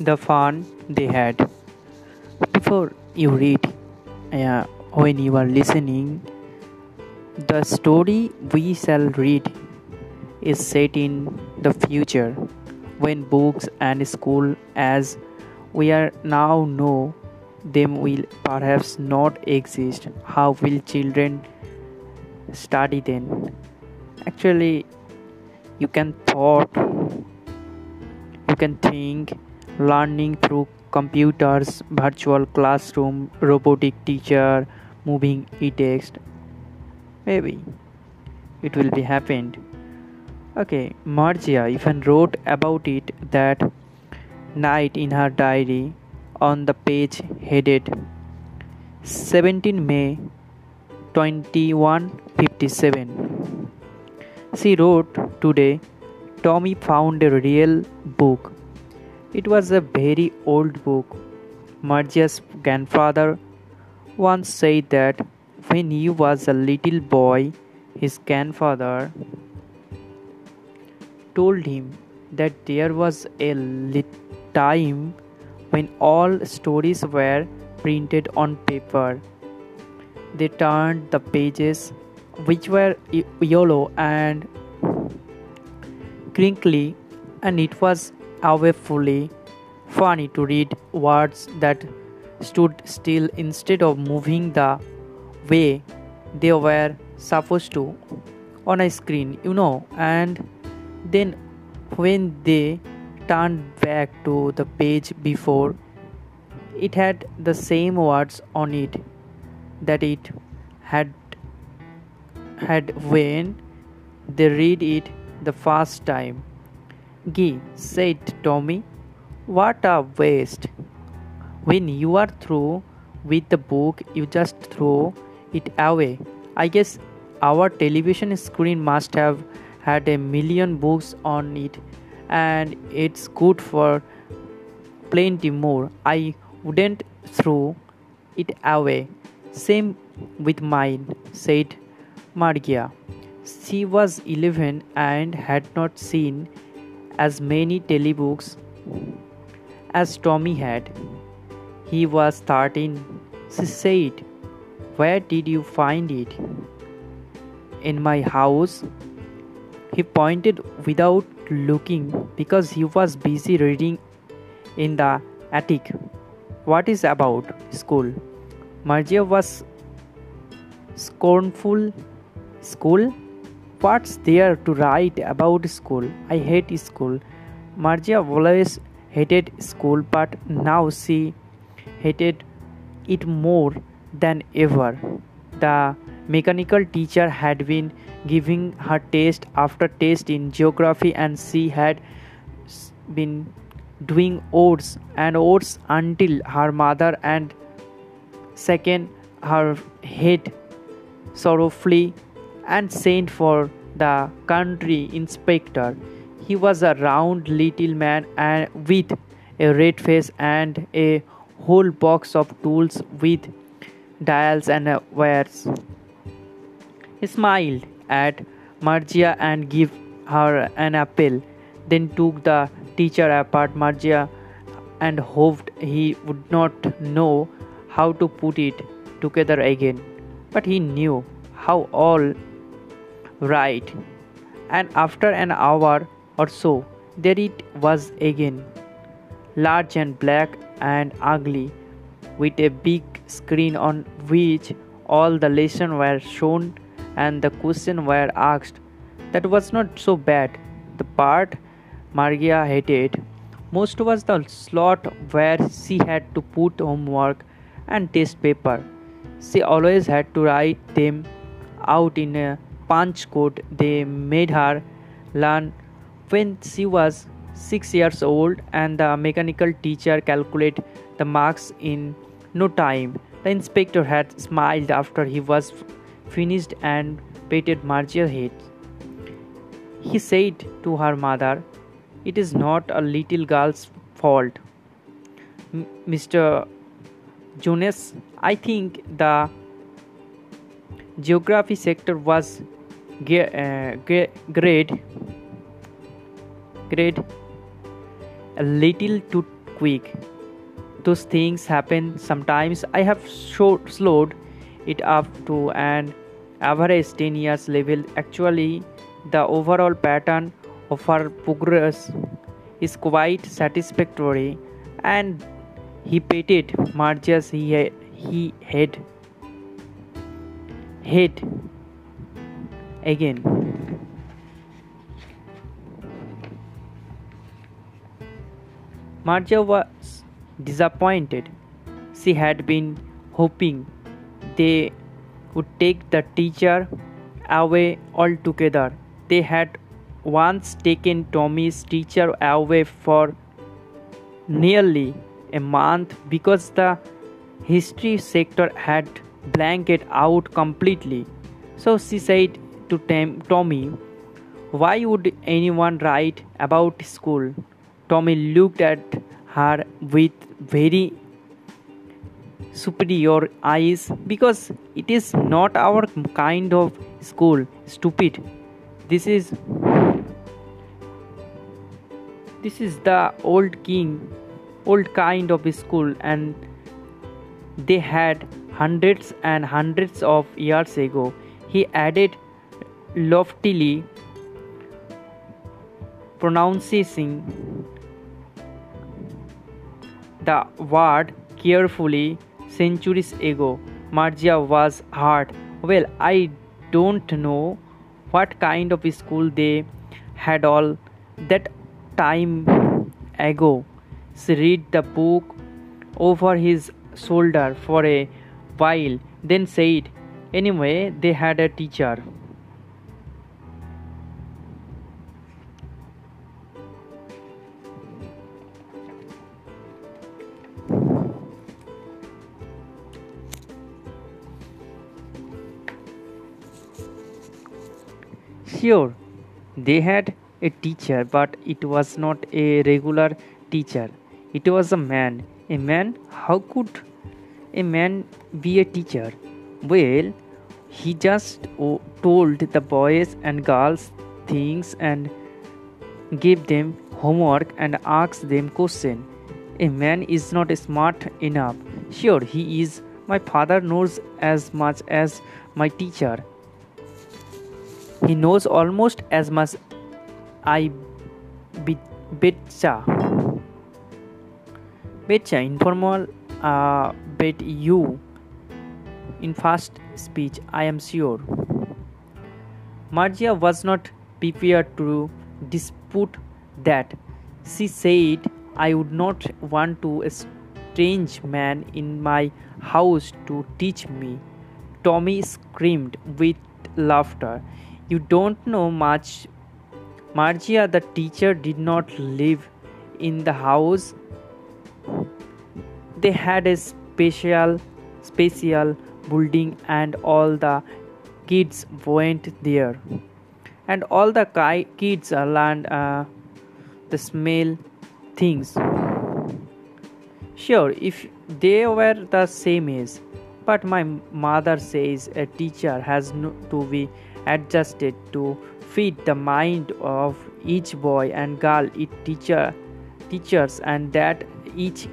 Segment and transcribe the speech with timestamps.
[0.00, 1.48] the fun they had.
[2.52, 3.72] Before you read,
[4.32, 6.20] uh, when you are listening,
[7.48, 9.52] the story we shall read
[10.40, 12.32] is set in the future
[12.98, 15.18] when books and school as
[15.72, 17.14] we are now know
[17.64, 20.08] them will perhaps not exist.
[20.24, 21.42] How will children
[22.52, 23.54] study then?
[24.26, 24.86] Actually,
[25.78, 26.70] you can thought,
[28.48, 29.32] you can think,
[29.78, 34.66] learning through computers, virtual classroom, robotic teacher,
[35.04, 36.18] moving e-text.
[37.26, 37.62] Maybe
[38.62, 39.58] it will be happened.
[40.56, 43.62] Okay, Margia even wrote about it that
[44.54, 45.92] night in her diary
[46.40, 47.92] on the page headed
[49.02, 50.18] 17 May
[51.14, 53.70] 2157.
[54.54, 55.80] She wrote today
[56.42, 58.52] Tommy found a real book.
[59.32, 61.16] It was a very old book.
[61.82, 63.38] Margia's grandfather
[64.16, 65.20] once said that
[65.68, 67.52] when he was a little boy,
[67.98, 69.12] his grandfather
[71.34, 71.92] told him
[72.32, 74.04] that there was a
[74.54, 75.14] time
[75.70, 77.46] when all stories were
[77.78, 79.20] printed on paper.
[80.34, 81.92] They turned the pages,
[82.46, 82.96] which were
[83.40, 84.48] yellow and
[86.34, 86.94] crinkly,
[87.42, 89.30] and it was awfully
[89.88, 91.84] funny to read words that
[92.40, 94.78] stood still instead of moving the
[95.48, 95.82] way
[96.40, 97.96] they were supposed to
[98.66, 99.86] on a screen, you know.
[99.96, 100.48] And
[101.10, 101.36] then
[101.96, 102.80] when they
[103.28, 105.74] turned back to the page before,
[106.78, 109.00] it had the same words on it
[109.82, 110.30] that it
[110.80, 111.12] had
[112.58, 113.60] had when
[114.28, 115.08] they read it
[115.42, 116.42] the first time.
[117.32, 118.84] Gee, said Tommy,
[119.46, 120.66] what a waste.
[121.64, 122.84] When you are through
[123.24, 125.12] with the book, you just throw
[125.52, 126.20] it away.
[126.56, 127.00] I guess
[127.42, 129.42] our television screen must have
[129.80, 131.76] had a million books on it
[132.28, 134.02] and it's good for
[135.10, 135.90] plenty more.
[136.04, 137.74] I wouldn't throw
[138.36, 139.08] it away.
[139.50, 139.96] Same
[140.38, 141.74] with mine, said
[142.36, 142.92] Margia.
[143.44, 146.48] She was 11 and had not seen
[147.18, 148.56] as many telebooks
[149.94, 150.90] as Tommy had.
[151.90, 153.20] He was 13.
[153.50, 154.24] She said,
[154.96, 156.34] Where did you find it?
[157.82, 158.84] In my house.
[159.94, 163.98] He pointed without looking because he was busy reading
[164.76, 165.22] in the
[165.52, 165.92] attic.
[166.64, 168.12] What is about school?
[168.84, 169.64] Margia was
[170.96, 171.92] scornful.
[172.60, 173.12] School?
[173.80, 176.10] What's there to write about school?
[176.30, 177.20] I hate school.
[177.76, 181.34] Margia always hated school, but now she
[182.00, 182.42] hated
[183.06, 183.74] it more
[184.14, 184.98] than ever.
[185.60, 185.94] The
[186.26, 187.92] mechanical teacher had been
[188.26, 192.00] giving her test after test in geography and she had
[193.14, 193.52] been
[194.06, 197.52] doing oats and oats until her mother and
[198.54, 199.10] second
[199.42, 200.52] her head
[201.34, 202.14] sorrowfully
[202.66, 205.96] and sent for the country inspector.
[206.46, 209.12] He was a round little man and with
[209.58, 211.22] a red face and a
[211.62, 213.52] whole box of tools with
[214.22, 215.66] dials and wires.
[217.20, 218.44] He smiled at
[218.80, 219.90] Margia and gave
[220.26, 221.42] her an apple,
[221.88, 224.28] then took the teacher apart Margia
[225.00, 227.48] and hoped he would not know
[227.88, 228.80] how to put it
[229.20, 230.00] together again.
[230.50, 232.34] But he knew how all
[233.40, 233.94] right.
[234.70, 236.06] And after an hour
[236.38, 236.84] or so,
[237.16, 238.64] there it was again,
[239.56, 241.70] large and black and ugly,
[242.38, 244.74] with a big screen on which
[245.06, 246.74] all the lessons were shown
[247.16, 248.80] and the question were asked.
[249.32, 250.58] That was not so bad.
[250.98, 251.56] The part
[252.14, 253.22] Margia hated
[253.72, 257.44] most was the slot where she had to put homework
[257.88, 258.82] and test paper.
[259.40, 261.24] She always had to write them
[261.86, 264.82] out in a punch code they made her
[265.34, 265.72] learn
[266.30, 270.84] when she was 6 years old and the mechanical teacher calculated
[271.18, 272.14] the marks in
[272.54, 273.18] no time.
[273.42, 275.72] The inspector had smiled after he was
[276.28, 278.50] finished and patted Margia's head.
[280.00, 281.62] He said to her mother,
[282.24, 284.58] It is not a little girl's fault.
[285.72, 286.66] M- Mr.
[287.60, 289.48] Jonas, I think the
[291.20, 292.62] geography sector was
[293.22, 295.02] Uh, grade
[296.90, 297.24] grade
[298.58, 299.44] a little too
[299.78, 300.14] quick.
[301.04, 302.84] Those things happen sometimes.
[302.92, 304.34] I have short, slowed
[304.86, 306.14] it up to an
[306.60, 308.04] average 10 years level.
[308.16, 308.82] Actually,
[309.30, 310.52] the overall pattern
[310.90, 312.10] of our progress
[312.80, 314.58] is quite satisfactory
[315.04, 315.44] and
[316.04, 318.98] he petted Marcia's he, he head
[323.14, 323.42] again.
[329.24, 330.22] Marcia was
[330.62, 331.48] disappointed.
[332.22, 332.96] She had been
[333.32, 333.86] hoping
[334.56, 334.92] they
[335.54, 336.88] would take the teacher
[337.48, 338.92] away altogether.
[339.28, 339.78] They had
[340.24, 343.34] once taken Tommy's teacher away for
[344.48, 345.14] nearly
[345.52, 346.98] a month because the
[347.64, 349.08] history sector had
[349.52, 351.26] blanked out completely.
[351.76, 352.98] So she said to
[353.48, 353.92] Tommy,
[354.70, 357.54] Why would anyone write about school?
[358.08, 359.00] Tommy looked at
[359.46, 361.12] her with very
[362.72, 367.66] superior eyes because it is not our kind of school.
[367.86, 368.42] Stupid.
[369.08, 369.52] This is
[372.62, 374.10] this is the old king
[374.86, 376.66] old kind of school and
[377.90, 381.32] they had hundreds and hundreds of years ago
[381.68, 382.36] he added
[383.16, 384.04] loftily
[386.38, 387.02] pronouncing
[390.44, 393.80] the word carefully centuries ago.
[394.10, 395.50] Marcia was hurt.
[395.82, 396.50] Well, I
[396.92, 397.78] don't know
[398.32, 399.84] what kind of school they
[400.34, 400.98] had all
[401.48, 401.68] that
[402.18, 403.84] time ago.
[404.36, 405.56] She read the book
[406.18, 408.28] over his shoulder for a
[408.76, 410.10] while, then said,
[410.52, 412.22] Anyway, they had a teacher.
[428.78, 429.14] Sure,
[429.76, 433.36] they had a teacher, but it was not a regular
[433.70, 434.10] teacher.
[434.52, 435.44] It was a man.
[435.70, 436.18] A man?
[436.30, 437.00] How could
[437.74, 438.24] a man
[438.60, 439.32] be a teacher?
[439.82, 440.32] Well,
[440.88, 444.12] he just oh, told the boys and girls
[444.46, 445.30] things and
[446.40, 449.24] gave them homework and asked them questions.
[449.80, 451.76] A man is not smart enough.
[452.10, 453.02] Sure, he is.
[453.26, 455.40] My father knows as much as
[455.74, 456.44] my teacher.
[458.26, 459.76] He knows almost as much
[460.64, 460.90] I
[462.40, 463.04] betcha.
[465.28, 466.26] Betcha informal
[466.62, 468.18] uh, bet you
[469.42, 471.40] in fast speech I am sure.
[473.10, 475.30] Marcia was not prepared to
[475.68, 476.36] dispute
[476.82, 477.14] that.
[477.64, 482.50] She said I would not want to a strange man in my
[482.80, 484.38] house to teach me.
[485.04, 486.56] Tommy screamed with
[486.96, 487.62] laughter.
[488.08, 489.48] You don't know much.
[490.34, 492.68] Marcia, the teacher, did not live
[493.18, 494.14] in the house.
[496.20, 497.80] They had a special,
[498.22, 498.96] special
[499.28, 500.82] building, and all the
[501.46, 503.00] kids went there.
[503.88, 504.46] And all the
[504.96, 506.24] kids learned uh,
[507.10, 507.76] the smell
[508.36, 508.76] things.
[510.54, 511.26] Sure, if
[511.60, 513.10] they were the same age,
[513.64, 517.08] but my mother says a teacher has no, to be
[517.46, 522.74] adjusted to fit the mind of each boy and girl it teacher
[523.30, 524.44] teachers and that
[524.76, 525.08] each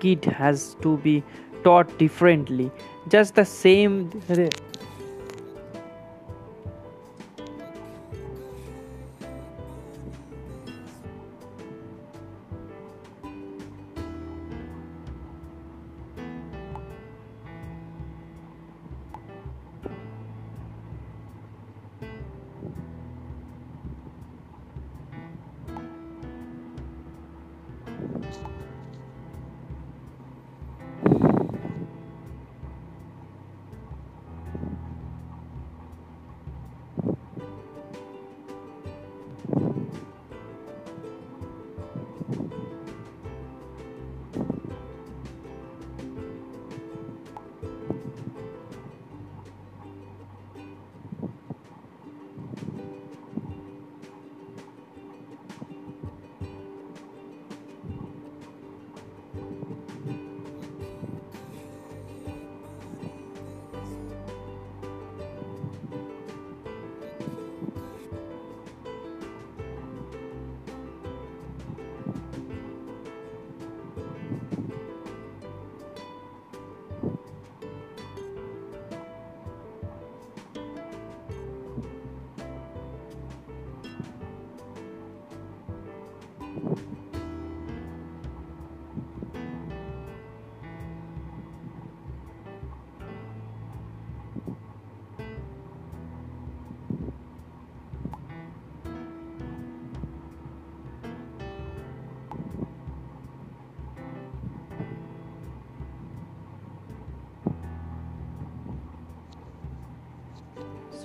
[0.00, 1.22] kid has to be
[1.64, 2.70] taught differently.
[3.08, 4.10] Just the same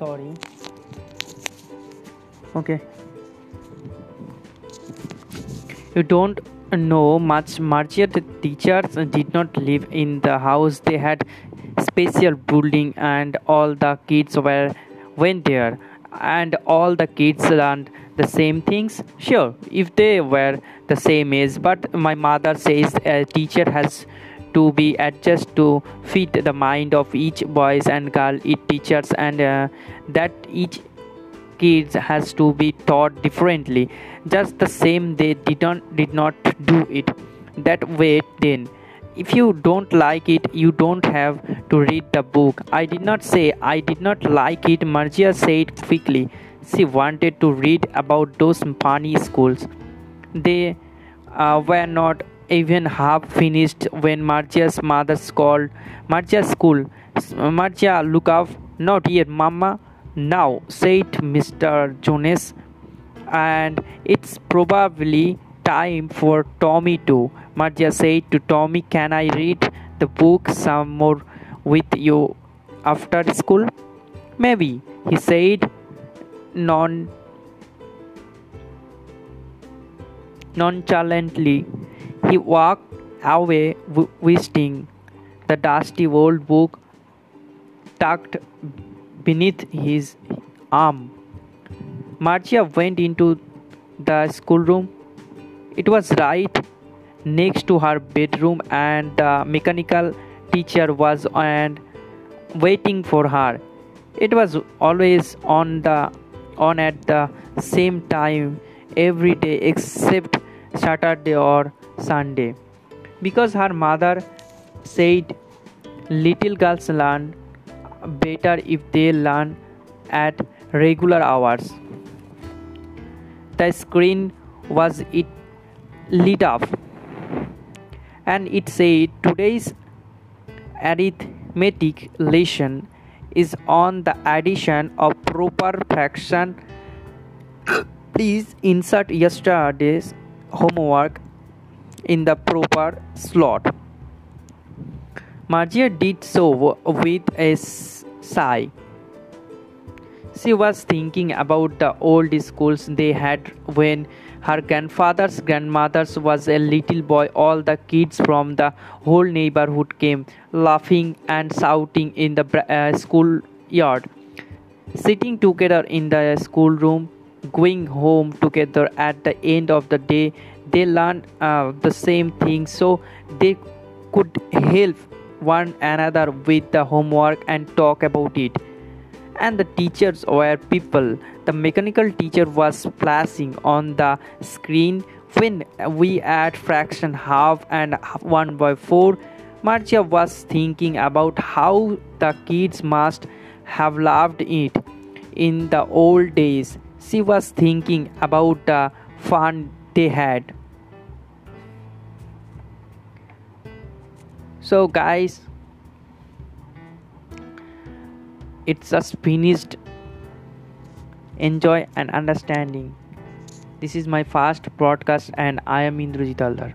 [0.02, 0.34] sorry.
[2.56, 2.80] Okay.
[5.96, 6.40] You don't
[6.72, 7.60] know much.
[7.60, 10.80] Marcia the teachers did not live in the house.
[10.80, 11.26] They had
[11.90, 14.74] special building and all the kids were
[15.16, 15.78] went there.
[16.20, 19.04] And all the kids learned the same things?
[19.18, 21.62] Sure if they were the same age.
[21.62, 24.06] But my mother says a teacher has
[24.54, 29.42] to be adjusted to fit the mind of each boys and girl it teachers and
[29.42, 29.68] uh,
[30.10, 30.82] that each
[31.58, 33.90] kids has to be taught differently.
[34.28, 37.12] Just the same they did not did not do it
[37.70, 38.70] that way then.
[39.16, 42.62] If you don't like it you don't have to read the book.
[42.72, 44.88] I did not say i did not like it.
[44.96, 46.30] Margia said quickly
[46.74, 49.68] she wanted to read about those funny schools.
[50.34, 50.78] They
[51.36, 52.24] uh, were not
[52.60, 55.70] even half finished when margia's mother called
[56.16, 56.84] margia school
[57.60, 58.50] margia look up
[58.90, 59.72] not yet mama
[60.16, 62.54] now said mr jonas
[63.32, 67.32] and it's probably time for Tommy too.
[67.56, 71.22] Margia said to Tommy, Can I read the book some more
[71.64, 72.36] with you
[72.86, 73.68] after school?
[74.38, 75.70] Maybe, he said
[76.54, 77.10] non
[80.56, 81.66] nonchalantly.
[82.30, 83.76] He walked away,
[84.22, 84.88] wishing
[85.48, 86.80] the dusty old book
[88.00, 88.38] tucked
[89.24, 90.16] beneath his
[90.72, 91.12] arm.
[92.20, 93.40] Marcia went into
[94.00, 94.90] the schoolroom
[95.78, 96.66] it was right
[97.24, 100.14] next to her bedroom and the mechanical
[100.52, 101.80] teacher was and
[102.56, 103.60] waiting for her.
[104.18, 106.12] It was always on the
[106.58, 108.60] on at the same time
[108.98, 110.40] every day except
[110.76, 112.56] Saturday or Sunday.
[113.22, 114.24] Because her mother
[114.84, 115.36] said
[116.10, 117.36] little girls learn
[118.20, 119.56] better if they learn
[120.10, 120.40] at
[120.74, 121.72] regular hours.
[123.58, 124.34] The screen
[124.70, 125.28] was it
[126.10, 126.64] lit up
[128.26, 129.74] and it said today's
[130.84, 132.88] arithmetic lesson
[133.36, 136.56] is on the addition of proper fraction
[138.14, 140.14] please insert yesterday's
[140.52, 141.22] homework
[142.06, 143.74] in the proper slot
[145.48, 148.70] margia did so with a sigh
[150.42, 154.08] she was thinking about the old schools they had when
[154.42, 157.28] her grandfather's grandmother's was a little boy.
[157.36, 158.74] All the kids from the
[159.06, 164.10] whole neighborhood came laughing and shouting in the uh, schoolyard.
[164.96, 167.10] Sitting together in the schoolroom,
[167.52, 170.34] going home together at the end of the day,
[170.72, 173.00] they learned uh, the same thing so
[173.40, 173.58] they
[174.12, 174.96] could help
[175.40, 178.56] one another with the homework and talk about it
[179.42, 181.18] and the teachers were people.
[181.46, 188.58] The mechanical teacher was flashing on the screen when we add fraction half and 1
[188.58, 189.18] by 4.
[189.64, 193.28] Marcia was thinking about how the kids must
[193.64, 194.78] have loved it
[195.36, 196.78] in the old days.
[197.00, 200.54] She was thinking about the fun they had.
[204.72, 205.42] So, guys,
[208.66, 209.76] it's just finished
[211.38, 212.96] enjoy and understanding.
[213.82, 216.70] This is my first broadcast and i am indrajit aldar